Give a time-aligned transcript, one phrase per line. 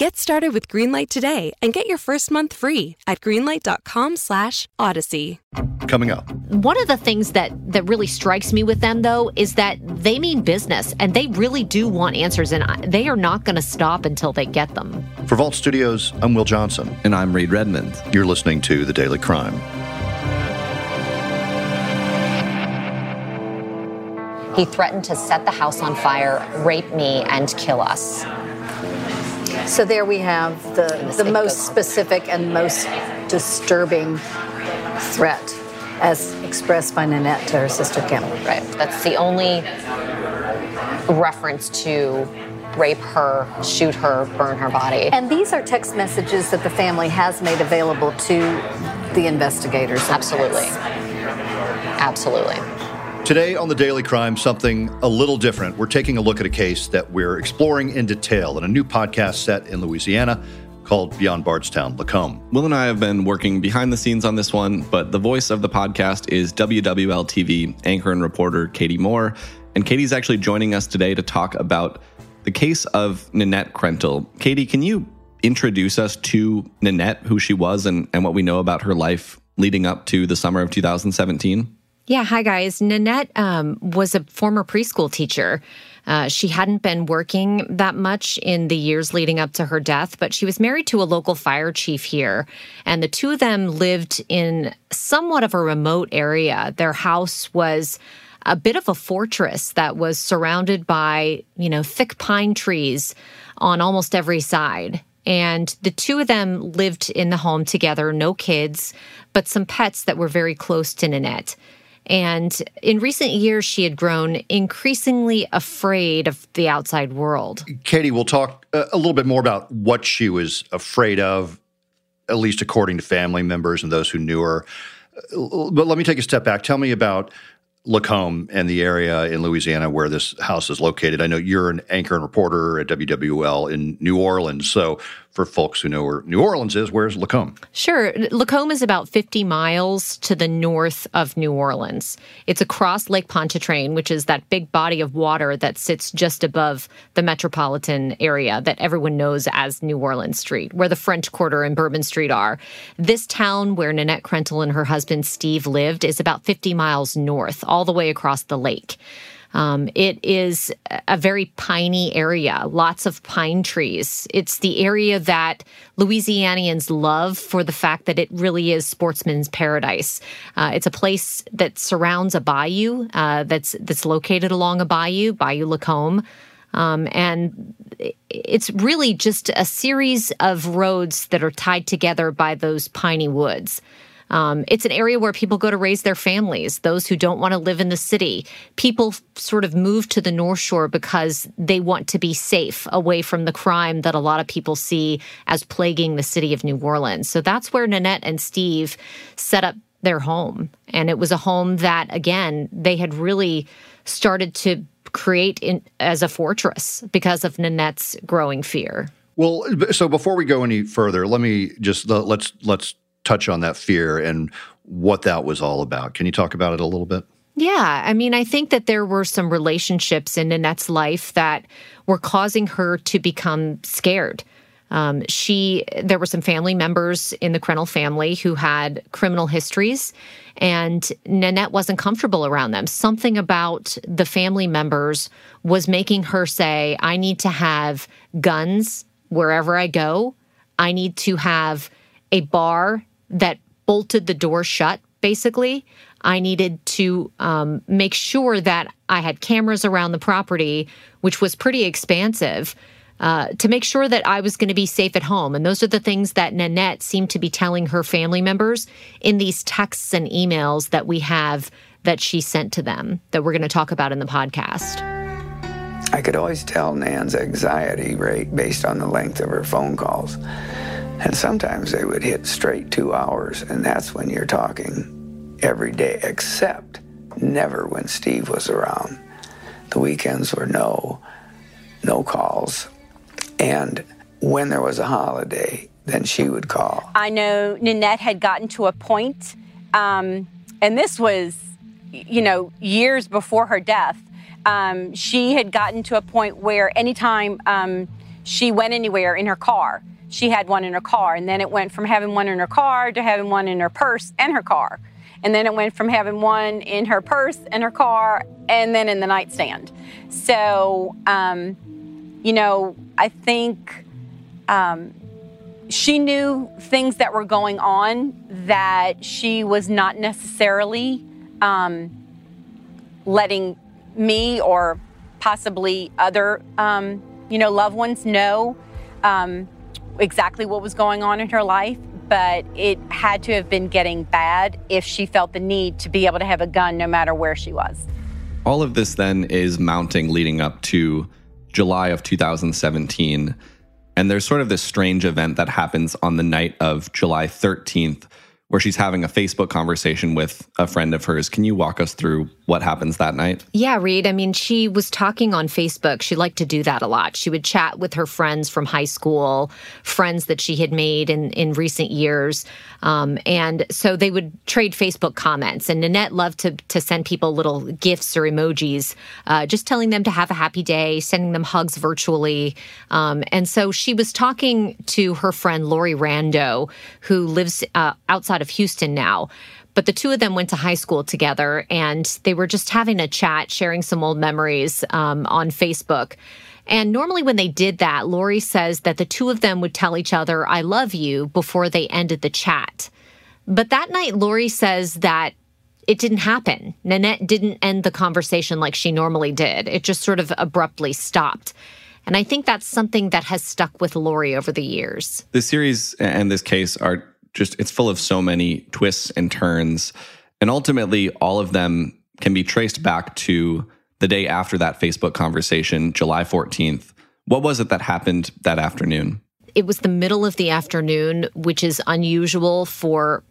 [0.00, 5.40] Get started with Greenlight today and get your first month free at greenlight.com/odyssey.
[5.88, 6.30] Coming up.
[6.64, 10.18] One of the things that that really strikes me with them though is that they
[10.18, 14.06] mean business and they really do want answers and they are not going to stop
[14.06, 15.04] until they get them.
[15.26, 17.94] For Vault Studios, I'm Will Johnson and I'm Reed Redmond.
[18.10, 19.52] You're listening to The Daily Crime.
[24.56, 28.24] He threatened to set the house on fire, rape me, and kill us.
[29.66, 32.88] So there we have the, the most specific and most
[33.28, 34.18] disturbing
[34.98, 35.54] threat
[36.00, 38.22] as expressed by Nanette to her sister Kim.
[38.44, 38.62] Right.
[38.72, 39.62] That's the only
[41.14, 42.26] reference to
[42.76, 45.08] rape her, shoot her, burn her body.
[45.08, 48.38] And these are text messages that the family has made available to
[49.14, 50.08] the investigators.
[50.08, 50.66] Absolutely.
[51.98, 52.56] Absolutely.
[53.30, 55.78] Today on the Daily Crime, something a little different.
[55.78, 58.82] We're taking a look at a case that we're exploring in detail in a new
[58.82, 60.44] podcast set in Louisiana
[60.82, 62.42] called Beyond Bardstown, Lacombe.
[62.50, 65.50] Will and I have been working behind the scenes on this one, but the voice
[65.50, 69.36] of the podcast is WWL TV anchor and reporter Katie Moore.
[69.76, 72.02] And Katie's actually joining us today to talk about
[72.42, 74.26] the case of Nanette Krentel.
[74.40, 75.06] Katie, can you
[75.44, 79.40] introduce us to Nanette, who she was, and, and what we know about her life
[79.56, 81.76] leading up to the summer of 2017?
[82.10, 82.82] Yeah, hi guys.
[82.82, 85.62] Nanette um, was a former preschool teacher.
[86.08, 90.18] Uh, she hadn't been working that much in the years leading up to her death,
[90.18, 92.48] but she was married to a local fire chief here.
[92.84, 96.74] And the two of them lived in somewhat of a remote area.
[96.76, 98.00] Their house was
[98.44, 103.14] a bit of a fortress that was surrounded by, you know, thick pine trees
[103.58, 105.00] on almost every side.
[105.26, 108.94] And the two of them lived in the home together, no kids,
[109.32, 111.54] but some pets that were very close to Nanette.
[112.06, 117.64] And in recent years, she had grown increasingly afraid of the outside world.
[117.84, 121.60] Katie, we'll talk uh, a little bit more about what she was afraid of,
[122.28, 124.64] at least according to family members and those who knew her.
[125.36, 126.62] Uh, but let me take a step back.
[126.62, 127.32] Tell me about
[127.86, 131.22] Lacombe and the area in Louisiana where this house is located.
[131.22, 134.70] I know you're an anchor and reporter at WWL in New Orleans.
[134.70, 134.98] So,
[135.32, 137.56] for folks who know where New Orleans is, where's Lacombe?
[137.72, 138.12] Sure.
[138.30, 142.16] Lacombe is about 50 miles to the north of New Orleans.
[142.46, 146.88] It's across Lake Pontchartrain, which is that big body of water that sits just above
[147.14, 151.76] the metropolitan area that everyone knows as New Orleans Street, where the French Quarter and
[151.76, 152.58] Bourbon Street are.
[152.96, 157.62] This town where Nanette Krentel and her husband Steve lived is about 50 miles north,
[157.66, 158.96] all the way across the lake.
[159.52, 160.72] Um, it is
[161.08, 164.26] a very piney area, lots of pine trees.
[164.32, 165.64] It's the area that
[165.98, 170.20] Louisianians love for the fact that it really is sportsman's paradise.
[170.56, 175.32] Uh, it's a place that surrounds a bayou uh, that's that's located along a bayou,
[175.32, 176.24] Bayou Lacombe.
[176.72, 177.74] Um, and
[178.28, 183.82] it's really just a series of roads that are tied together by those piney woods.
[184.30, 187.52] Um, it's an area where people go to raise their families, those who don't want
[187.52, 188.46] to live in the city.
[188.76, 193.22] People sort of move to the North Shore because they want to be safe away
[193.22, 196.78] from the crime that a lot of people see as plaguing the city of New
[196.78, 197.28] Orleans.
[197.28, 198.96] So that's where Nanette and Steve
[199.36, 200.70] set up their home.
[200.88, 203.66] And it was a home that, again, they had really
[204.04, 209.08] started to create in, as a fortress because of Nanette's growing fear.
[209.36, 212.94] Well, so before we go any further, let me just let's let's
[213.24, 214.50] touch on that fear and
[214.84, 216.14] what that was all about.
[216.14, 217.24] Can you talk about it a little bit?
[217.56, 221.66] Yeah, I mean, I think that there were some relationships in Nanette's life that
[222.06, 224.42] were causing her to become scared.
[224.90, 230.12] Um, she, there were some family members in the Krentel family who had criminal histories,
[230.56, 232.86] and Nanette wasn't comfortable around them.
[232.86, 235.30] Something about the family members
[235.62, 238.08] was making her say, I need to have
[238.40, 240.34] guns wherever I go.
[240.78, 241.90] I need to have
[242.32, 245.84] a bar that bolted the door shut, basically.
[246.22, 250.88] I needed to um, make sure that I had cameras around the property,
[251.22, 252.74] which was pretty expansive,
[253.20, 255.54] uh, to make sure that I was going to be safe at home.
[255.54, 258.86] And those are the things that Nanette seemed to be telling her family members
[259.20, 261.70] in these texts and emails that we have
[262.04, 265.02] that she sent to them that we're going to talk about in the podcast.
[266.12, 270.36] I could always tell Nan's anxiety rate based on the length of her phone calls.
[271.20, 276.18] And sometimes they would hit straight two hours, and that's when you're talking every day,
[276.22, 277.00] except
[277.36, 279.20] never when Steve was around.
[279.90, 281.20] The weekends were no,
[282.02, 282.88] no calls.
[283.58, 284.02] And
[284.40, 287.10] when there was a holiday, then she would call.
[287.14, 289.56] I know Nanette had gotten to a point,
[289.92, 290.48] um,
[290.80, 291.54] and this was,
[292.10, 294.18] you know, years before her death.
[294.64, 298.08] Um, she had gotten to a point where anytime um,
[298.44, 301.34] she went anywhere in her car, she had one in her car.
[301.34, 303.90] And then it went from having one in her car to having one in her
[303.90, 305.00] purse and her car.
[305.42, 309.08] And then it went from having one in her purse and her car and then
[309.08, 309.90] in the nightstand.
[310.28, 311.76] So, um,
[312.42, 314.04] you know, I think
[314.68, 315.12] um,
[315.88, 318.34] she knew things that were going on
[318.66, 321.24] that she was not necessarily
[321.60, 322.16] um,
[323.26, 323.76] letting
[324.14, 325.00] me or
[325.40, 328.76] possibly other, um, you know, loved ones know
[329.24, 329.68] um,
[330.20, 331.98] exactly what was going on in her life.
[332.28, 336.26] But it had to have been getting bad if she felt the need to be
[336.26, 338.06] able to have a gun no matter where she was.
[338.64, 341.28] All of this then is mounting leading up to
[341.72, 343.54] July of 2017.
[344.16, 348.26] And there's sort of this strange event that happens on the night of July 13th
[348.70, 351.48] where she's having a Facebook conversation with a friend of hers.
[351.48, 353.64] Can you walk us through what happens that night?
[353.72, 354.28] Yeah, Reed.
[354.28, 356.22] I mean, she was talking on Facebook.
[356.22, 357.36] She liked to do that a lot.
[357.36, 359.72] She would chat with her friends from high school,
[360.04, 362.64] friends that she had made in, in recent years.
[363.02, 365.88] Um, and so they would trade Facebook comments.
[365.88, 369.14] And Nanette loved to, to send people little gifts or emojis,
[369.46, 372.76] uh, just telling them to have a happy day, sending them hugs virtually.
[373.10, 378.62] Um, and so she was talking to her friend Lori Rando, who lives uh, outside
[378.62, 379.48] of Houston now.
[379.94, 383.20] But the two of them went to high school together and they were just having
[383.20, 386.34] a chat, sharing some old memories um, on Facebook.
[386.90, 390.16] And normally, when they did that, Lori says that the two of them would tell
[390.16, 393.08] each other, I love you, before they ended the chat.
[393.66, 395.54] But that night, Lori says that
[396.08, 396.94] it didn't happen.
[397.04, 401.72] Nanette didn't end the conversation like she normally did, it just sort of abruptly stopped.
[402.26, 405.44] And I think that's something that has stuck with Lori over the years.
[405.52, 410.12] This series and this case are just it's full of so many twists and turns
[410.60, 413.90] and ultimately all of them can be traced back to
[414.20, 417.12] the day after that Facebook conversation, July 14th.
[417.46, 419.40] What was it that happened that afternoon?
[419.74, 423.42] It was the middle of the afternoon, which is unusual for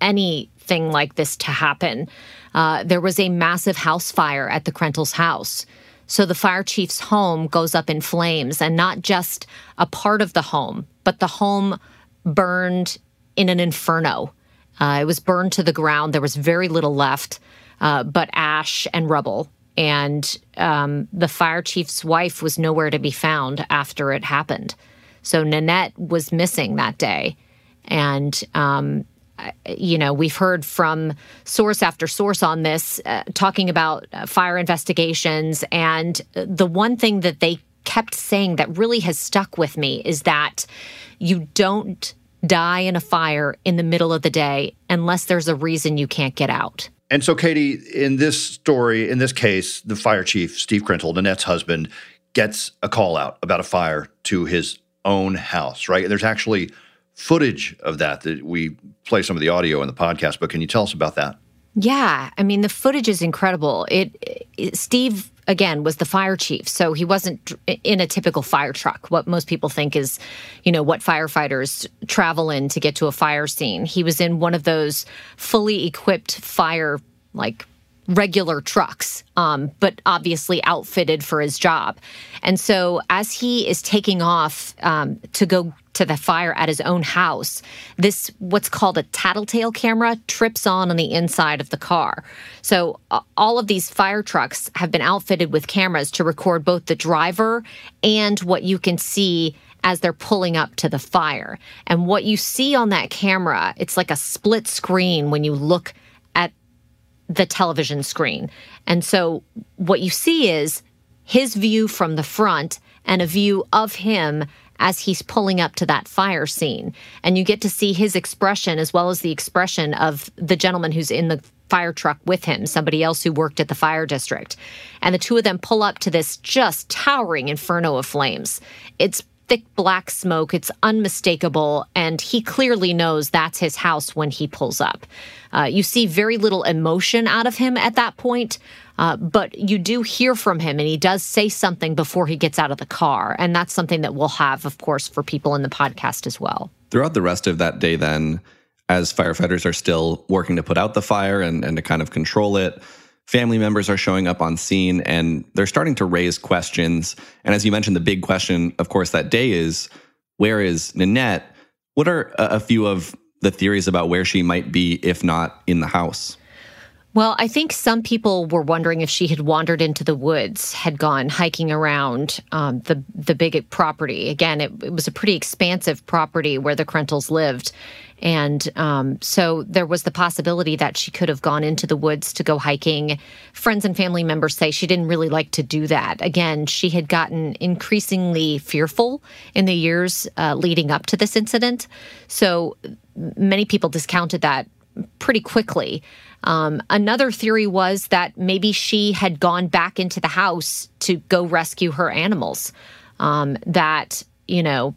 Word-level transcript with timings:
anything 0.00 0.90
like 0.90 1.14
this 1.14 1.36
to 1.36 1.50
happen. 1.50 2.08
Uh, 2.54 2.82
there 2.84 3.00
was 3.00 3.20
a 3.20 3.28
massive 3.28 3.76
house 3.76 4.10
fire 4.10 4.48
at 4.48 4.64
the 4.64 4.72
Krentels' 4.72 5.12
house. 5.12 5.66
So 6.06 6.26
the 6.26 6.34
fire 6.34 6.62
chief's 6.62 7.00
home 7.00 7.46
goes 7.46 7.74
up 7.74 7.88
in 7.88 8.00
flames, 8.00 8.60
and 8.60 8.76
not 8.76 9.02
just 9.02 9.46
a 9.78 9.86
part 9.86 10.20
of 10.20 10.32
the 10.32 10.42
home, 10.42 10.86
but 11.04 11.20
the 11.20 11.26
home 11.26 11.78
burned 12.24 12.98
in 13.36 13.48
an 13.48 13.60
inferno. 13.60 14.32
Uh, 14.80 14.98
it 15.02 15.04
was 15.04 15.20
burned 15.20 15.52
to 15.52 15.62
the 15.62 15.72
ground. 15.72 16.12
There 16.12 16.20
was 16.20 16.34
very 16.34 16.68
little 16.68 16.94
left, 16.94 17.40
uh, 17.80 18.04
but 18.04 18.30
ash 18.32 18.86
and 18.92 19.08
rubble. 19.08 19.48
And 19.76 20.38
um, 20.56 21.08
the 21.12 21.28
fire 21.28 21.62
chief's 21.62 22.04
wife 22.04 22.42
was 22.42 22.58
nowhere 22.58 22.90
to 22.90 22.98
be 22.98 23.10
found 23.10 23.64
after 23.70 24.12
it 24.12 24.24
happened. 24.24 24.74
So 25.22 25.42
Nanette 25.42 25.98
was 25.98 26.32
missing 26.32 26.76
that 26.76 26.98
day. 26.98 27.36
And, 27.86 28.42
um, 28.54 29.04
you 29.66 29.98
know, 29.98 30.12
we've 30.12 30.36
heard 30.36 30.64
from 30.64 31.14
source 31.44 31.82
after 31.82 32.06
source 32.06 32.42
on 32.42 32.62
this, 32.62 33.00
uh, 33.06 33.24
talking 33.34 33.70
about 33.70 34.06
uh, 34.12 34.26
fire 34.26 34.58
investigations. 34.58 35.64
And 35.72 36.20
the 36.32 36.66
one 36.66 36.96
thing 36.96 37.20
that 37.20 37.40
they 37.40 37.58
kept 37.84 38.14
saying 38.14 38.56
that 38.56 38.76
really 38.76 39.00
has 39.00 39.18
stuck 39.18 39.58
with 39.58 39.76
me 39.76 40.02
is 40.04 40.22
that 40.22 40.66
you 41.18 41.48
don't 41.54 42.14
die 42.44 42.80
in 42.80 42.96
a 42.96 43.00
fire 43.00 43.56
in 43.64 43.76
the 43.76 43.82
middle 43.82 44.12
of 44.12 44.22
the 44.22 44.30
day 44.30 44.74
unless 44.90 45.24
there's 45.26 45.48
a 45.48 45.54
reason 45.54 45.96
you 45.96 46.06
can't 46.06 46.34
get 46.34 46.50
out. 46.50 46.88
And 47.12 47.22
so, 47.22 47.34
Katie, 47.34 47.74
in 47.94 48.16
this 48.16 48.42
story, 48.42 49.10
in 49.10 49.18
this 49.18 49.34
case, 49.34 49.82
the 49.82 49.96
fire 49.96 50.24
chief, 50.24 50.58
Steve 50.58 50.80
Krentel, 50.80 51.12
Nanette's 51.14 51.42
husband, 51.42 51.90
gets 52.32 52.72
a 52.82 52.88
call 52.88 53.18
out 53.18 53.36
about 53.42 53.60
a 53.60 53.64
fire 53.64 54.06
to 54.22 54.46
his 54.46 54.78
own 55.04 55.34
house, 55.34 55.90
right? 55.90 56.04
And 56.04 56.10
there's 56.10 56.24
actually 56.24 56.70
footage 57.14 57.76
of 57.80 57.98
that 57.98 58.22
that 58.22 58.42
we 58.42 58.70
play 59.04 59.20
some 59.20 59.36
of 59.36 59.42
the 59.42 59.50
audio 59.50 59.82
in 59.82 59.88
the 59.88 59.92
podcast, 59.92 60.40
but 60.40 60.48
can 60.48 60.62
you 60.62 60.66
tell 60.66 60.84
us 60.84 60.94
about 60.94 61.14
that? 61.16 61.36
Yeah, 61.74 62.30
I 62.38 62.42
mean 62.42 62.62
the 62.62 62.70
footage 62.70 63.10
is 63.10 63.20
incredible. 63.20 63.86
It, 63.90 64.48
it, 64.56 64.78
Steve 64.78 65.30
again 65.46 65.82
was 65.82 65.96
the 65.96 66.04
fire 66.04 66.36
chief, 66.36 66.68
so 66.68 66.92
he 66.92 67.04
wasn't 67.04 67.52
in 67.84 68.00
a 68.00 68.06
typical 68.06 68.42
fire 68.42 68.72
truck. 68.72 69.10
What 69.10 69.26
most 69.26 69.46
people 69.46 69.68
think 69.68 69.96
is, 69.96 70.18
you 70.64 70.72
know, 70.72 70.82
what 70.82 71.00
firefighters 71.00 71.86
travel 72.06 72.50
in 72.50 72.68
to 72.70 72.80
get 72.80 72.96
to 72.96 73.06
a 73.06 73.12
fire 73.12 73.46
scene. 73.46 73.84
He 73.84 74.02
was 74.02 74.20
in 74.20 74.38
one 74.38 74.54
of 74.54 74.64
those 74.64 75.06
fully 75.36 75.86
equipped 75.86 76.36
fire 76.36 77.00
like 77.34 77.66
regular 78.08 78.60
trucks, 78.60 79.24
um, 79.36 79.70
but 79.80 80.00
obviously 80.06 80.62
outfitted 80.64 81.24
for 81.24 81.40
his 81.40 81.58
job. 81.58 81.98
And 82.42 82.58
so, 82.58 83.00
as 83.10 83.32
he 83.32 83.68
is 83.68 83.82
taking 83.82 84.22
off 84.22 84.74
um, 84.82 85.20
to 85.34 85.46
go 85.46 85.72
to 85.94 86.04
the 86.04 86.16
fire 86.16 86.54
at 86.54 86.68
his 86.68 86.80
own 86.80 87.02
house, 87.02 87.62
this 87.96 88.30
what's 88.38 88.68
called 88.68 88.98
a 88.98 89.02
tattletale 89.04 89.72
camera 89.72 90.16
trips 90.26 90.66
on 90.66 90.90
on 90.90 90.96
the 90.96 91.12
inside 91.12 91.60
of 91.60 91.70
the 91.70 91.76
car. 91.76 92.24
So, 92.62 93.00
uh, 93.10 93.20
all 93.36 93.58
of 93.58 93.66
these 93.66 93.90
fire 93.90 94.22
trucks 94.22 94.70
have 94.76 94.90
been 94.90 95.02
outfitted 95.02 95.52
with 95.52 95.66
cameras 95.66 96.10
to 96.12 96.24
record 96.24 96.64
both 96.64 96.86
the 96.86 96.96
driver 96.96 97.62
and 98.02 98.40
what 98.40 98.62
you 98.62 98.78
can 98.78 98.98
see 98.98 99.54
as 99.84 100.00
they're 100.00 100.12
pulling 100.12 100.56
up 100.56 100.74
to 100.76 100.88
the 100.88 100.98
fire. 100.98 101.58
And 101.86 102.06
what 102.06 102.24
you 102.24 102.36
see 102.36 102.74
on 102.74 102.90
that 102.90 103.10
camera, 103.10 103.74
it's 103.76 103.96
like 103.96 104.10
a 104.10 104.16
split 104.16 104.68
screen 104.68 105.30
when 105.30 105.44
you 105.44 105.54
look 105.54 105.92
at 106.34 106.52
the 107.28 107.46
television 107.46 108.02
screen. 108.02 108.50
And 108.86 109.04
so 109.04 109.42
what 109.76 110.00
you 110.00 110.10
see 110.10 110.50
is 110.50 110.82
his 111.24 111.54
view 111.54 111.88
from 111.88 112.16
the 112.16 112.22
front 112.22 112.78
and 113.04 113.20
a 113.20 113.26
view 113.26 113.66
of 113.72 113.94
him 113.94 114.44
as 114.78 114.98
he's 114.98 115.22
pulling 115.22 115.60
up 115.60 115.74
to 115.76 115.86
that 115.86 116.08
fire 116.08 116.46
scene. 116.46 116.94
And 117.22 117.38
you 117.38 117.44
get 117.44 117.60
to 117.62 117.70
see 117.70 117.92
his 117.92 118.16
expression 118.16 118.78
as 118.78 118.92
well 118.92 119.10
as 119.10 119.20
the 119.20 119.32
expression 119.32 119.94
of 119.94 120.30
the 120.36 120.56
gentleman 120.56 120.92
who's 120.92 121.10
in 121.10 121.28
the 121.28 121.42
fire 121.68 121.92
truck 121.92 122.18
with 122.26 122.44
him, 122.44 122.66
somebody 122.66 123.02
else 123.02 123.22
who 123.22 123.32
worked 123.32 123.58
at 123.58 123.68
the 123.68 123.74
fire 123.74 124.04
district. 124.04 124.56
And 125.00 125.14
the 125.14 125.18
two 125.18 125.38
of 125.38 125.44
them 125.44 125.58
pull 125.58 125.82
up 125.82 126.00
to 126.00 126.10
this 126.10 126.36
just 126.36 126.90
towering 126.90 127.48
inferno 127.48 127.96
of 127.96 128.04
flames. 128.04 128.60
It's 128.98 129.22
thick 129.48 129.62
black 129.74 130.10
smoke. 130.10 130.54
It's 130.54 130.70
unmistakable. 130.82 131.86
And 131.94 132.20
he 132.20 132.42
clearly 132.42 132.94
knows 132.94 133.30
that's 133.30 133.58
his 133.58 133.76
house 133.76 134.14
when 134.14 134.30
he 134.30 134.46
pulls 134.46 134.80
up. 134.80 135.06
Uh, 135.52 135.64
you 135.64 135.82
see 135.82 136.06
very 136.06 136.38
little 136.38 136.62
emotion 136.62 137.26
out 137.26 137.46
of 137.46 137.56
him 137.56 137.76
at 137.76 137.94
that 137.96 138.16
point, 138.16 138.58
uh, 138.98 139.16
but 139.16 139.56
you 139.58 139.78
do 139.78 140.02
hear 140.02 140.34
from 140.34 140.58
him, 140.58 140.78
and 140.78 140.88
he 140.88 140.96
does 140.96 141.22
say 141.22 141.48
something 141.48 141.94
before 141.94 142.26
he 142.26 142.36
gets 142.36 142.58
out 142.58 142.70
of 142.70 142.78
the 142.78 142.86
car. 142.86 143.34
And 143.38 143.54
that's 143.54 143.72
something 143.72 144.02
that 144.02 144.14
we'll 144.14 144.28
have, 144.28 144.64
of 144.66 144.78
course, 144.78 145.08
for 145.08 145.22
people 145.22 145.54
in 145.54 145.62
the 145.62 145.68
podcast 145.68 146.26
as 146.26 146.40
well. 146.40 146.70
Throughout 146.90 147.14
the 147.14 147.22
rest 147.22 147.46
of 147.46 147.58
that 147.58 147.78
day, 147.78 147.96
then, 147.96 148.40
as 148.88 149.12
firefighters 149.12 149.64
are 149.64 149.72
still 149.72 150.24
working 150.28 150.56
to 150.56 150.62
put 150.62 150.76
out 150.76 150.94
the 150.94 151.02
fire 151.02 151.40
and, 151.40 151.64
and 151.64 151.76
to 151.76 151.82
kind 151.82 152.02
of 152.02 152.10
control 152.10 152.56
it. 152.56 152.82
Family 153.26 153.56
members 153.56 153.88
are 153.88 153.96
showing 153.96 154.26
up 154.26 154.42
on 154.42 154.56
scene 154.56 155.00
and 155.02 155.44
they're 155.54 155.66
starting 155.66 155.94
to 155.94 156.04
raise 156.04 156.36
questions. 156.38 157.16
And 157.44 157.54
as 157.54 157.64
you 157.64 157.72
mentioned, 157.72 157.96
the 157.96 158.00
big 158.00 158.22
question, 158.22 158.74
of 158.78 158.88
course, 158.88 159.10
that 159.10 159.30
day 159.30 159.52
is 159.52 159.88
where 160.36 160.60
is 160.60 160.94
Nanette? 160.94 161.54
What 161.94 162.08
are 162.08 162.34
a 162.36 162.60
few 162.60 162.86
of 162.86 163.16
the 163.40 163.50
theories 163.50 163.88
about 163.88 164.08
where 164.08 164.24
she 164.24 164.42
might 164.42 164.72
be, 164.72 164.94
if 165.02 165.22
not 165.22 165.62
in 165.66 165.80
the 165.80 165.86
house? 165.86 166.36
Well, 167.14 167.36
I 167.38 167.46
think 167.46 167.72
some 167.72 168.02
people 168.02 168.46
were 168.46 168.62
wondering 168.62 169.02
if 169.02 169.10
she 169.10 169.26
had 169.26 169.40
wandered 169.40 169.82
into 169.82 170.02
the 170.02 170.14
woods, 170.14 170.72
had 170.72 170.98
gone 170.98 171.28
hiking 171.28 171.70
around 171.70 172.40
um, 172.52 172.80
the 172.80 173.02
the 173.14 173.34
big 173.34 173.68
property. 173.68 174.30
Again, 174.30 174.62
it, 174.62 174.72
it, 174.82 174.92
was 174.92 175.06
a 175.06 175.12
pretty 175.12 175.34
expansive 175.34 176.04
property 176.06 176.56
where 176.56 176.74
the 176.74 176.86
Krentels 176.86 177.30
lived, 177.30 177.72
and 178.22 178.66
um, 178.76 179.20
so 179.20 179.62
there 179.64 179.84
was 179.84 180.04
the 180.04 180.10
possibility 180.10 180.74
that 180.76 180.96
she 180.96 181.10
could 181.10 181.28
have 181.28 181.42
gone 181.42 181.62
into 181.62 181.86
the 181.86 181.98
woods 181.98 182.32
to 182.32 182.42
go 182.42 182.58
hiking. 182.58 183.18
Friends 183.52 183.84
and 183.84 183.94
family 183.94 184.24
members 184.24 184.56
say 184.56 184.70
she 184.70 184.86
didn't 184.86 185.08
really 185.08 185.28
like 185.28 185.50
to 185.50 185.62
do 185.62 185.86
that. 185.88 186.22
Again, 186.22 186.64
she 186.64 186.88
had 186.88 187.08
gotten 187.08 187.56
increasingly 187.60 188.56
fearful 188.56 189.22
in 189.54 189.66
the 189.66 189.74
years 189.74 190.26
uh, 190.38 190.54
leading 190.54 190.90
up 190.90 191.04
to 191.06 191.18
this 191.18 191.36
incident, 191.36 191.88
so 192.26 192.78
many 193.36 193.66
people 193.66 193.90
discounted 193.90 194.40
that 194.40 194.66
pretty 195.18 195.40
quickly. 195.40 196.02
Um, 196.44 196.82
another 196.90 197.30
theory 197.30 197.66
was 197.66 198.08
that 198.08 198.36
maybe 198.36 198.72
she 198.72 199.12
had 199.12 199.38
gone 199.38 199.68
back 199.68 200.00
into 200.00 200.20
the 200.20 200.28
house 200.28 200.88
to 201.00 201.18
go 201.28 201.44
rescue 201.44 201.92
her 201.92 202.10
animals. 202.10 202.72
Um, 203.20 203.56
that, 203.66 204.22
you 204.48 204.62
know, 204.62 204.96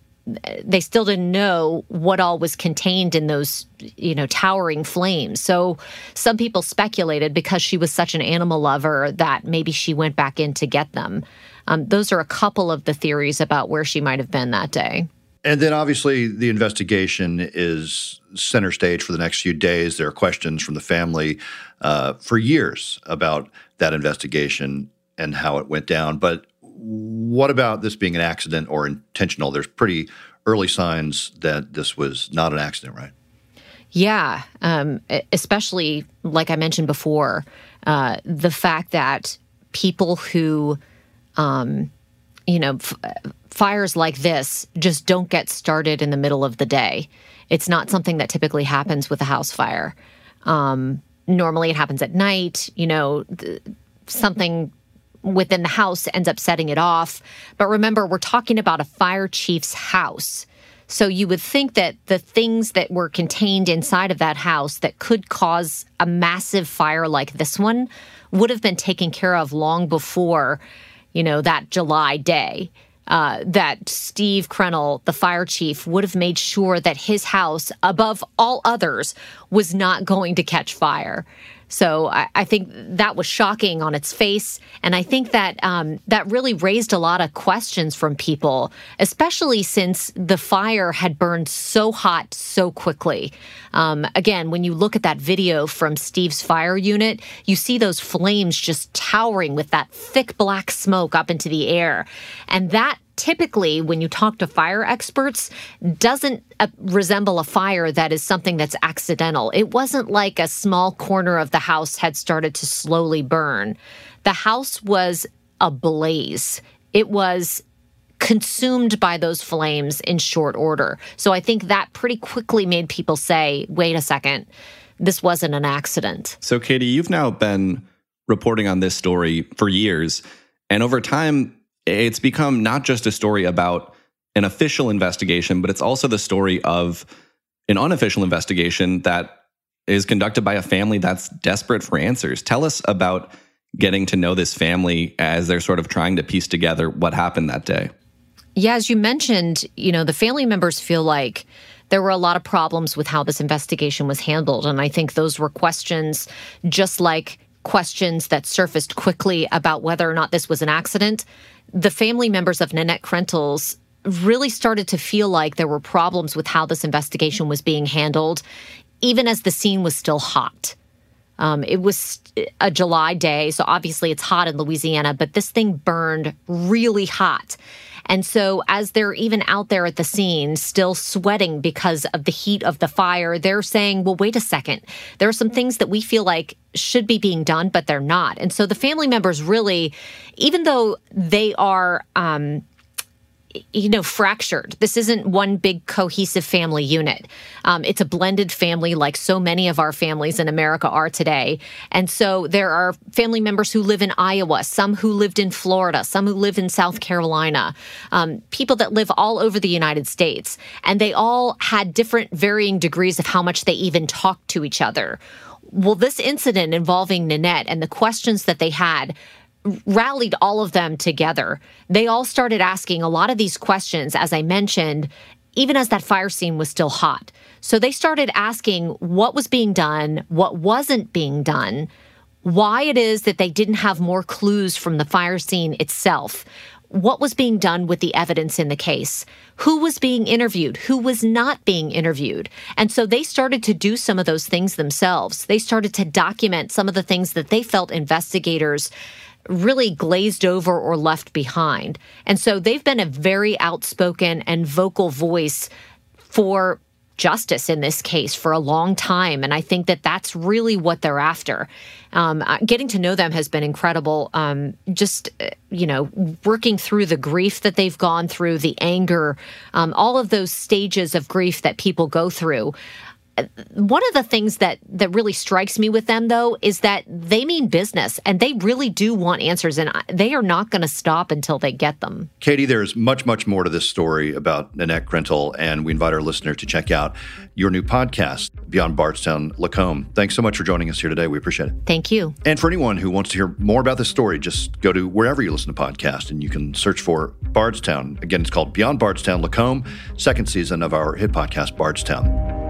they 0.63 0.79
still 0.79 1.05
didn't 1.05 1.31
know 1.31 1.85
what 1.87 2.19
all 2.19 2.39
was 2.39 2.55
contained 2.55 3.13
in 3.13 3.27
those, 3.27 3.67
you 3.95 4.15
know, 4.15 4.25
towering 4.25 4.83
flames. 4.83 5.39
So 5.39 5.77
some 6.15 6.35
people 6.35 6.63
speculated 6.63 7.33
because 7.33 7.61
she 7.61 7.77
was 7.77 7.91
such 7.91 8.15
an 8.15 8.21
animal 8.21 8.59
lover 8.59 9.11
that 9.13 9.43
maybe 9.43 9.71
she 9.71 9.93
went 9.93 10.15
back 10.15 10.39
in 10.39 10.55
to 10.55 10.65
get 10.65 10.91
them. 10.93 11.23
Um, 11.67 11.85
those 11.87 12.11
are 12.11 12.19
a 12.19 12.25
couple 12.25 12.71
of 12.71 12.85
the 12.85 12.93
theories 12.93 13.39
about 13.39 13.69
where 13.69 13.85
she 13.85 14.01
might 14.01 14.19
have 14.19 14.31
been 14.31 14.51
that 14.51 14.71
day. 14.71 15.07
And 15.45 15.61
then 15.61 15.73
obviously 15.73 16.27
the 16.27 16.49
investigation 16.49 17.39
is 17.39 18.19
center 18.33 18.71
stage 18.71 19.03
for 19.03 19.11
the 19.11 19.19
next 19.19 19.41
few 19.41 19.53
days. 19.53 19.97
There 19.97 20.07
are 20.07 20.11
questions 20.11 20.63
from 20.63 20.73
the 20.73 20.81
family 20.81 21.37
uh, 21.81 22.13
for 22.13 22.39
years 22.39 22.99
about 23.05 23.49
that 23.77 23.93
investigation 23.93 24.89
and 25.19 25.35
how 25.35 25.59
it 25.59 25.69
went 25.69 25.85
down. 25.85 26.17
But 26.17 26.47
what 26.61 27.51
about 27.51 27.83
this 27.83 27.95
being 27.95 28.15
an 28.15 28.21
accident 28.21 28.69
or 28.69 28.87
intentional? 28.87 29.51
There's 29.51 29.67
pretty 29.67 30.09
early 30.47 30.67
signs 30.67 31.31
that 31.41 31.73
this 31.73 31.95
was 31.95 32.33
not 32.33 32.51
an 32.51 32.59
accident, 32.59 32.97
right? 32.97 33.11
Yeah, 33.91 34.41
um, 34.61 34.99
especially 35.31 36.05
like 36.23 36.49
I 36.49 36.55
mentioned 36.55 36.87
before, 36.87 37.45
uh, 37.85 38.17
the 38.25 38.51
fact 38.51 38.91
that 38.91 39.37
people 39.71 40.15
who, 40.15 40.77
um, 41.37 41.91
you 42.47 42.59
know, 42.59 42.75
f- 42.75 42.93
fires 43.49 43.95
like 43.95 44.17
this 44.17 44.67
just 44.77 45.05
don't 45.05 45.29
get 45.29 45.49
started 45.49 46.01
in 46.01 46.09
the 46.09 46.17
middle 46.17 46.43
of 46.43 46.57
the 46.57 46.65
day. 46.65 47.09
It's 47.49 47.69
not 47.69 47.89
something 47.89 48.17
that 48.17 48.29
typically 48.29 48.63
happens 48.63 49.09
with 49.09 49.21
a 49.21 49.25
house 49.25 49.51
fire. 49.51 49.95
Um, 50.43 51.01
normally, 51.27 51.69
it 51.69 51.75
happens 51.75 52.01
at 52.01 52.13
night. 52.13 52.69
You 52.75 52.87
know, 52.87 53.23
th- 53.37 53.61
something 54.07 54.71
within 55.21 55.63
the 55.63 55.69
house 55.69 56.07
ends 56.13 56.27
up 56.27 56.39
setting 56.39 56.69
it 56.69 56.77
off. 56.77 57.21
But 57.57 57.67
remember, 57.67 58.05
we're 58.05 58.19
talking 58.19 58.59
about 58.59 58.79
a 58.79 58.85
fire 58.85 59.27
chief's 59.27 59.73
house. 59.73 60.45
So 60.87 61.07
you 61.07 61.27
would 61.27 61.41
think 61.41 61.73
that 61.73 61.95
the 62.05 62.19
things 62.19 62.73
that 62.73 62.91
were 62.91 63.09
contained 63.09 63.69
inside 63.69 64.11
of 64.11 64.19
that 64.19 64.37
house 64.37 64.79
that 64.79 64.99
could 64.99 65.29
cause 65.29 65.85
a 65.99 66.05
massive 66.05 66.67
fire 66.67 67.07
like 67.07 67.33
this 67.33 67.57
one 67.57 67.89
would 68.31 68.51
have 68.51 68.61
been 68.61 68.75
taken 68.75 69.09
care 69.09 69.35
of 69.35 69.51
long 69.51 69.87
before, 69.87 70.59
you 71.15 71.23
know, 71.23 71.41
that 71.41 71.71
July 71.71 72.17
day 72.17 72.69
uh, 73.07 73.39
that 73.45 73.87
Steve 73.87 74.49
Krentel, 74.49 75.03
the 75.05 75.13
fire 75.13 75.45
chief, 75.45 75.87
would 75.87 76.03
have 76.03 76.15
made 76.15 76.37
sure 76.37 76.79
that 76.79 76.97
his 76.97 77.23
house, 77.23 77.71
above 77.81 78.23
all 78.37 78.61
others, 78.65 79.15
was 79.49 79.73
not 79.73 80.03
going 80.03 80.35
to 80.35 80.43
catch 80.43 80.73
fire. 80.73 81.25
So 81.75 82.07
I, 82.07 82.29
I, 82.33 82.45
think 82.45 82.69
that 82.73 83.17
was 83.17 83.27
shocking 83.27 83.81
on 83.81 83.95
its 83.95 84.13
face, 84.13 84.61
and 84.81 84.95
I 84.95 85.03
think 85.03 85.31
that 85.31 85.61
um, 85.61 85.99
that 86.07 86.31
really 86.31 86.53
raised 86.53 86.93
a 86.93 86.97
lot 86.97 87.19
of 87.19 87.33
questions 87.33 87.95
from 87.95 88.15
people, 88.15 88.71
especially 88.97 89.61
since 89.61 90.09
the 90.15 90.37
fire 90.37 90.93
had 90.93 91.19
burned 91.19 91.49
so 91.49 91.91
hot 91.91 92.33
so 92.33 92.71
quickly. 92.71 93.33
Um, 93.73 94.07
again, 94.15 94.51
when 94.51 94.63
you 94.63 94.73
look 94.73 94.95
at 94.95 95.03
that 95.03 95.17
video 95.17 95.67
from 95.67 95.97
Steve's 95.97 96.41
fire 96.41 96.77
unit, 96.77 97.19
you 97.43 97.57
see 97.57 97.77
those 97.77 97.99
flames 97.99 98.57
just 98.57 98.93
towering 98.93 99.53
with 99.53 99.71
that 99.71 99.91
thick 99.91 100.37
black 100.37 100.71
smoke 100.71 101.13
up 101.13 101.29
into 101.29 101.49
the 101.49 101.67
air, 101.67 102.05
and 102.47 102.71
that 102.71 102.99
typically, 103.15 103.81
when 103.81 104.01
you 104.01 104.07
talk 104.07 104.37
to 104.39 104.47
fire 104.47 104.83
experts, 104.83 105.49
doesn't 105.97 106.43
uh, 106.59 106.67
resemble 106.77 107.39
a 107.39 107.43
fire 107.43 107.91
that 107.91 108.11
is 108.11 108.23
something 108.23 108.57
that's 108.57 108.75
accidental. 108.83 109.51
It 109.53 109.73
wasn't 109.73 110.09
like 110.09 110.39
a 110.39 110.47
small 110.47 110.91
corner 110.91 111.37
of 111.37 111.51
the 111.51 111.59
house 111.59 111.97
had 111.97 112.17
started 112.17 112.55
to 112.55 112.65
slowly 112.65 113.21
burn. 113.21 113.77
The 114.23 114.33
house 114.33 114.81
was 114.81 115.25
ablaze. 115.61 116.61
It 116.93 117.09
was 117.09 117.63
consumed 118.19 118.99
by 118.99 119.17
those 119.17 119.41
flames 119.41 120.01
in 120.01 120.17
short 120.17 120.55
order. 120.55 120.97
So 121.17 121.33
I 121.33 121.39
think 121.39 121.63
that 121.63 121.91
pretty 121.93 122.17
quickly 122.17 122.65
made 122.65 122.89
people 122.89 123.17
say, 123.17 123.65
wait 123.69 123.95
a 123.95 124.01
second, 124.01 124.47
this 124.99 125.21
wasn't 125.21 125.53
an 125.53 125.65
accident. 125.65 126.37
So, 126.39 126.59
Katie, 126.59 126.85
you've 126.85 127.09
now 127.09 127.29
been 127.29 127.85
reporting 128.27 128.67
on 128.67 128.79
this 128.79 128.95
story 128.95 129.41
for 129.57 129.69
years. 129.69 130.23
And 130.69 130.81
over 130.81 131.01
time, 131.01 131.55
it's 131.85 132.19
become 132.19 132.63
not 132.63 132.83
just 132.83 133.05
a 133.05 133.11
story 133.11 133.43
about 133.43 133.95
an 134.35 134.43
official 134.43 134.89
investigation, 134.89 135.61
but 135.61 135.69
it's 135.69 135.81
also 135.81 136.07
the 136.07 136.19
story 136.19 136.61
of 136.63 137.05
an 137.67 137.77
unofficial 137.77 138.23
investigation 138.23 139.01
that 139.01 139.45
is 139.87 140.05
conducted 140.05 140.43
by 140.43 140.55
a 140.55 140.61
family 140.61 140.97
that's 140.97 141.29
desperate 141.29 141.83
for 141.83 141.97
answers. 141.97 142.41
Tell 142.41 142.65
us 142.65 142.81
about 142.87 143.31
getting 143.77 144.05
to 144.07 144.15
know 144.15 144.35
this 144.35 144.53
family 144.53 145.15
as 145.19 145.47
they're 145.47 145.59
sort 145.59 145.79
of 145.79 145.87
trying 145.87 146.15
to 146.15 146.23
piece 146.23 146.47
together 146.47 146.89
what 146.89 147.13
happened 147.13 147.49
that 147.49 147.65
day. 147.65 147.89
Yeah, 148.55 148.75
as 148.75 148.89
you 148.89 148.95
mentioned, 148.95 149.65
you 149.75 149.91
know, 149.91 150.03
the 150.03 150.13
family 150.13 150.45
members 150.45 150.79
feel 150.79 151.03
like 151.03 151.45
there 151.89 152.01
were 152.01 152.09
a 152.09 152.17
lot 152.17 152.35
of 152.35 152.43
problems 152.43 152.97
with 152.97 153.07
how 153.07 153.23
this 153.23 153.41
investigation 153.41 154.07
was 154.07 154.21
handled. 154.21 154.65
And 154.65 154.81
I 154.81 154.87
think 154.87 155.13
those 155.13 155.37
were 155.37 155.49
questions 155.49 156.27
just 156.67 156.99
like 156.99 157.37
questions 157.65 158.29
that 158.29 158.45
surfaced 158.45 158.95
quickly 158.95 159.47
about 159.51 159.81
whether 159.81 160.09
or 160.09 160.13
not 160.13 160.31
this 160.31 160.47
was 160.47 160.61
an 160.61 160.69
accident 160.69 161.25
the 161.73 161.91
family 161.91 162.29
members 162.29 162.61
of 162.61 162.73
Nanette 162.73 163.01
Krentels 163.01 163.77
really 164.23 164.49
started 164.49 164.87
to 164.89 164.97
feel 164.97 165.29
like 165.29 165.55
there 165.55 165.67
were 165.67 165.79
problems 165.79 166.35
with 166.35 166.47
how 166.47 166.65
this 166.65 166.83
investigation 166.83 167.47
was 167.47 167.61
being 167.61 167.85
handled, 167.85 168.41
even 169.01 169.27
as 169.27 169.41
the 169.41 169.51
scene 169.51 169.83
was 169.83 169.95
still 169.95 170.19
hot. 170.19 170.75
Um, 171.37 171.63
it 171.65 171.81
was 171.81 172.19
a 172.61 172.71
July 172.71 173.13
day, 173.13 173.51
so 173.51 173.65
obviously 173.67 174.09
it's 174.11 174.23
hot 174.23 174.47
in 174.47 174.57
Louisiana, 174.57 175.13
but 175.13 175.33
this 175.33 175.49
thing 175.49 175.73
burned 175.73 176.33
really 176.47 177.05
hot. 177.05 177.57
And 178.07 178.25
so, 178.25 178.63
as 178.67 178.91
they're 178.91 179.13
even 179.13 179.43
out 179.47 179.69
there 179.69 179.85
at 179.85 179.95
the 179.95 180.03
scene, 180.03 180.55
still 180.55 180.95
sweating 180.95 181.61
because 181.61 182.05
of 182.13 182.25
the 182.25 182.31
heat 182.31 182.63
of 182.63 182.79
the 182.79 182.87
fire, 182.87 183.39
they're 183.39 183.61
saying, 183.61 184.03
well, 184.03 184.15
wait 184.15 184.35
a 184.35 184.41
second. 184.41 184.81
There 185.17 185.29
are 185.29 185.33
some 185.33 185.49
things 185.49 185.77
that 185.77 185.89
we 185.89 186.01
feel 186.01 186.23
like 186.23 186.57
should 186.75 187.07
be 187.07 187.17
being 187.17 187.43
done, 187.43 187.69
but 187.69 187.87
they're 187.87 187.99
not. 187.99 188.37
And 188.37 188.53
so, 188.53 188.65
the 188.65 188.75
family 188.75 189.07
members 189.07 189.41
really, 189.41 189.93
even 190.37 190.63
though 190.63 190.97
they 191.11 191.55
are, 191.55 192.05
um, 192.15 192.63
you 193.73 193.89
know, 193.89 194.03
fractured. 194.03 194.75
This 194.79 194.97
isn't 194.97 195.27
one 195.27 195.57
big 195.57 195.85
cohesive 195.85 196.45
family 196.45 196.83
unit. 196.83 197.27
Um, 197.63 197.83
it's 197.83 198.01
a 198.01 198.05
blended 198.05 198.51
family, 198.51 198.95
like 198.95 199.17
so 199.17 199.39
many 199.39 199.67
of 199.67 199.79
our 199.79 199.93
families 199.93 200.39
in 200.39 200.47
America 200.47 200.89
are 200.89 201.09
today. 201.09 201.59
And 201.91 202.09
so 202.09 202.47
there 202.47 202.71
are 202.71 202.93
family 203.11 203.39
members 203.39 203.71
who 203.71 203.81
live 203.81 204.01
in 204.01 204.13
Iowa, 204.17 204.63
some 204.63 204.95
who 204.95 205.11
lived 205.11 205.39
in 205.39 205.51
Florida, 205.51 206.03
some 206.03 206.27
who 206.27 206.33
live 206.33 206.57
in 206.57 206.69
South 206.69 206.99
Carolina, 206.99 207.75
um, 208.11 208.41
people 208.51 208.75
that 208.77 208.93
live 208.93 209.11
all 209.17 209.39
over 209.39 209.59
the 209.59 209.69
United 209.69 210.07
States. 210.07 210.57
And 210.83 211.01
they 211.01 211.13
all 211.13 211.57
had 211.59 211.93
different 211.93 212.31
varying 212.31 212.79
degrees 212.79 213.19
of 213.19 213.25
how 213.25 213.41
much 213.41 213.65
they 213.65 213.73
even 213.73 214.07
talked 214.07 214.47
to 214.49 214.63
each 214.63 214.81
other. 214.81 215.19
Well, 215.71 215.95
this 215.95 216.19
incident 216.19 216.73
involving 216.73 217.27
Nanette 217.27 217.65
and 217.67 217.81
the 217.81 217.87
questions 217.87 218.45
that 218.45 218.59
they 218.59 218.69
had 218.69 219.15
rallied 219.85 220.35
all 220.41 220.61
of 220.61 220.71
them 220.71 220.97
together. 220.97 221.59
They 221.89 222.07
all 222.07 222.25
started 222.25 222.61
asking 222.61 223.01
a 223.01 223.09
lot 223.09 223.29
of 223.29 223.37
these 223.37 223.57
questions, 223.57 224.15
as 224.15 224.31
I 224.31 224.41
mentioned, 224.41 225.09
even 225.55 225.75
as 225.75 225.89
that 225.89 226.03
fire 226.03 226.29
scene 226.29 226.57
was 226.57 226.69
still 226.69 226.89
hot. 226.89 227.31
So 227.61 227.79
they 227.79 227.91
started 227.91 228.29
asking 228.35 228.89
what 228.99 229.33
was 229.33 229.47
being 229.47 229.73
done, 229.73 230.23
what 230.27 230.57
wasn't 230.57 231.13
being 231.13 231.43
done, 231.43 231.87
why 232.41 232.83
it 232.83 232.97
is 232.97 233.23
that 233.23 233.39
they 233.39 233.49
didn't 233.49 233.75
have 233.75 233.99
more 233.99 234.21
clues 234.21 234.77
from 234.77 234.97
the 234.97 235.05
fire 235.05 235.39
scene 235.39 235.75
itself. 235.79 236.45
what 236.89 237.19
was 237.19 237.33
being 237.33 237.57
done 237.57 237.87
with 237.87 237.99
the 237.99 238.13
evidence 238.15 238.59
in 238.59 238.69
the 238.69 238.75
case, 238.75 239.25
who 239.57 239.79
was 239.79 239.99
being 239.99 240.27
interviewed, 240.27 240.77
who 240.77 240.97
was 240.97 241.23
not 241.23 241.63
being 241.65 241.91
interviewed. 241.91 242.49
And 242.77 242.91
so 242.91 243.05
they 243.05 243.23
started 243.23 243.63
to 243.63 243.73
do 243.73 243.97
some 243.97 244.19
of 244.19 244.25
those 244.25 244.47
things 244.47 244.75
themselves. 244.75 245.45
They 245.45 245.59
started 245.59 245.93
to 245.95 246.05
document 246.05 246.71
some 246.71 246.87
of 246.87 246.93
the 246.93 247.03
things 247.03 247.33
that 247.33 247.49
they 247.49 247.63
felt 247.63 247.91
investigators 247.91 248.91
really 249.47 249.91
glazed 249.91 250.45
over 250.45 250.79
or 250.79 250.97
left 250.97 251.33
behind. 251.33 251.99
And 252.25 252.39
so 252.39 252.59
they've 252.59 252.83
been 252.83 252.99
a 252.99 253.05
very 253.05 253.59
outspoken 253.59 254.41
and 254.43 254.65
vocal 254.65 255.09
voice 255.09 255.69
for 256.17 256.79
justice 257.17 257.69
in 257.69 257.79
this 257.79 258.01
case 258.01 258.35
for 258.35 258.51
a 258.51 258.59
long 258.59 258.95
time. 258.95 259.43
And 259.43 259.53
I 259.53 259.61
think 259.61 259.87
that 259.87 260.03
that's 260.03 260.35
really 260.35 260.75
what 260.75 261.01
they're 261.01 261.19
after. 261.19 261.67
Um, 262.11 262.41
uh, 262.41 262.57
getting 262.65 262.87
to 262.89 262.99
know 262.99 263.15
them 263.15 263.31
has 263.31 263.47
been 263.47 263.63
incredible. 263.63 264.29
Um, 264.33 264.75
just, 264.93 265.29
uh, 265.39 265.49
you 265.69 265.87
know, 265.87 266.09
working 266.43 266.77
through 266.77 267.05
the 267.05 267.17
grief 267.17 267.61
that 267.61 267.75
they've 267.75 267.97
gone 267.97 268.27
through, 268.27 268.57
the 268.59 268.75
anger, 268.81 269.37
um, 269.73 269.93
all 269.93 270.17
of 270.17 270.29
those 270.29 270.51
stages 270.51 271.15
of 271.15 271.27
grief 271.27 271.61
that 271.61 271.77
people 271.77 272.07
go 272.07 272.29
through 272.29 272.73
one 273.73 274.01
of 274.07 274.13
the 274.13 274.23
things 274.23 274.57
that 274.57 274.79
that 274.87 275.13
really 275.13 275.33
strikes 275.33 275.77
me 275.77 275.89
with 275.89 276.05
them 276.05 276.27
though 276.27 276.57
is 276.61 276.79
that 276.81 277.03
they 277.07 277.45
mean 277.45 277.67
business 277.67 278.19
and 278.25 278.39
they 278.39 278.53
really 278.53 278.89
do 278.89 279.13
want 279.13 279.41
answers 279.41 279.77
and 279.77 279.91
they 280.07 280.33
are 280.33 280.41
not 280.41 280.69
going 280.69 280.81
to 280.81 280.87
stop 280.87 281.31
until 281.31 281.59
they 281.59 281.71
get 281.71 281.99
them. 281.99 282.29
Katie, 282.39 282.65
there's 282.65 282.95
much 282.95 283.25
much 283.25 283.45
more 283.45 283.63
to 283.63 283.69
this 283.69 283.87
story 283.87 284.33
about 284.33 284.75
Nanette 284.75 285.05
Krentel 285.05 285.53
and 285.57 285.85
we 285.85 285.91
invite 285.91 286.13
our 286.13 286.21
listener 286.21 286.55
to 286.55 286.65
check 286.65 286.91
out 286.91 287.15
your 287.55 287.69
new 287.69 287.81
podcast 287.81 288.51
Beyond 288.69 288.95
Bardstown 288.95 289.51
Lacombe. 289.57 290.09
Thanks 290.13 290.35
so 290.35 290.41
much 290.41 290.57
for 290.57 290.63
joining 290.63 290.89
us 290.89 290.99
here 290.99 291.09
today. 291.09 291.27
We 291.27 291.37
appreciate 291.37 291.69
it. 291.69 291.75
Thank 291.85 292.11
you. 292.11 292.33
And 292.45 292.59
for 292.59 292.67
anyone 292.67 292.97
who 292.97 293.09
wants 293.09 293.31
to 293.31 293.37
hear 293.37 293.55
more 293.57 293.81
about 293.81 293.97
this 293.97 294.09
story, 294.09 294.39
just 294.39 294.79
go 294.81 294.91
to 294.91 295.07
wherever 295.07 295.41
you 295.41 295.51
listen 295.51 295.73
to 295.73 295.81
podcasts 295.81 296.31
and 296.31 296.43
you 296.43 296.49
can 296.49 296.73
search 296.73 297.01
for 297.01 297.33
Bardstown. 297.41 298.19
Again, 298.21 298.41
it's 298.41 298.49
called 298.49 298.73
Beyond 298.73 298.99
Bardstown 298.99 299.41
Lacombe, 299.41 299.85
second 300.17 300.47
season 300.47 300.81
of 300.81 300.93
our 300.93 301.15
hit 301.15 301.31
podcast 301.31 301.77
Bardstown. 301.77 302.64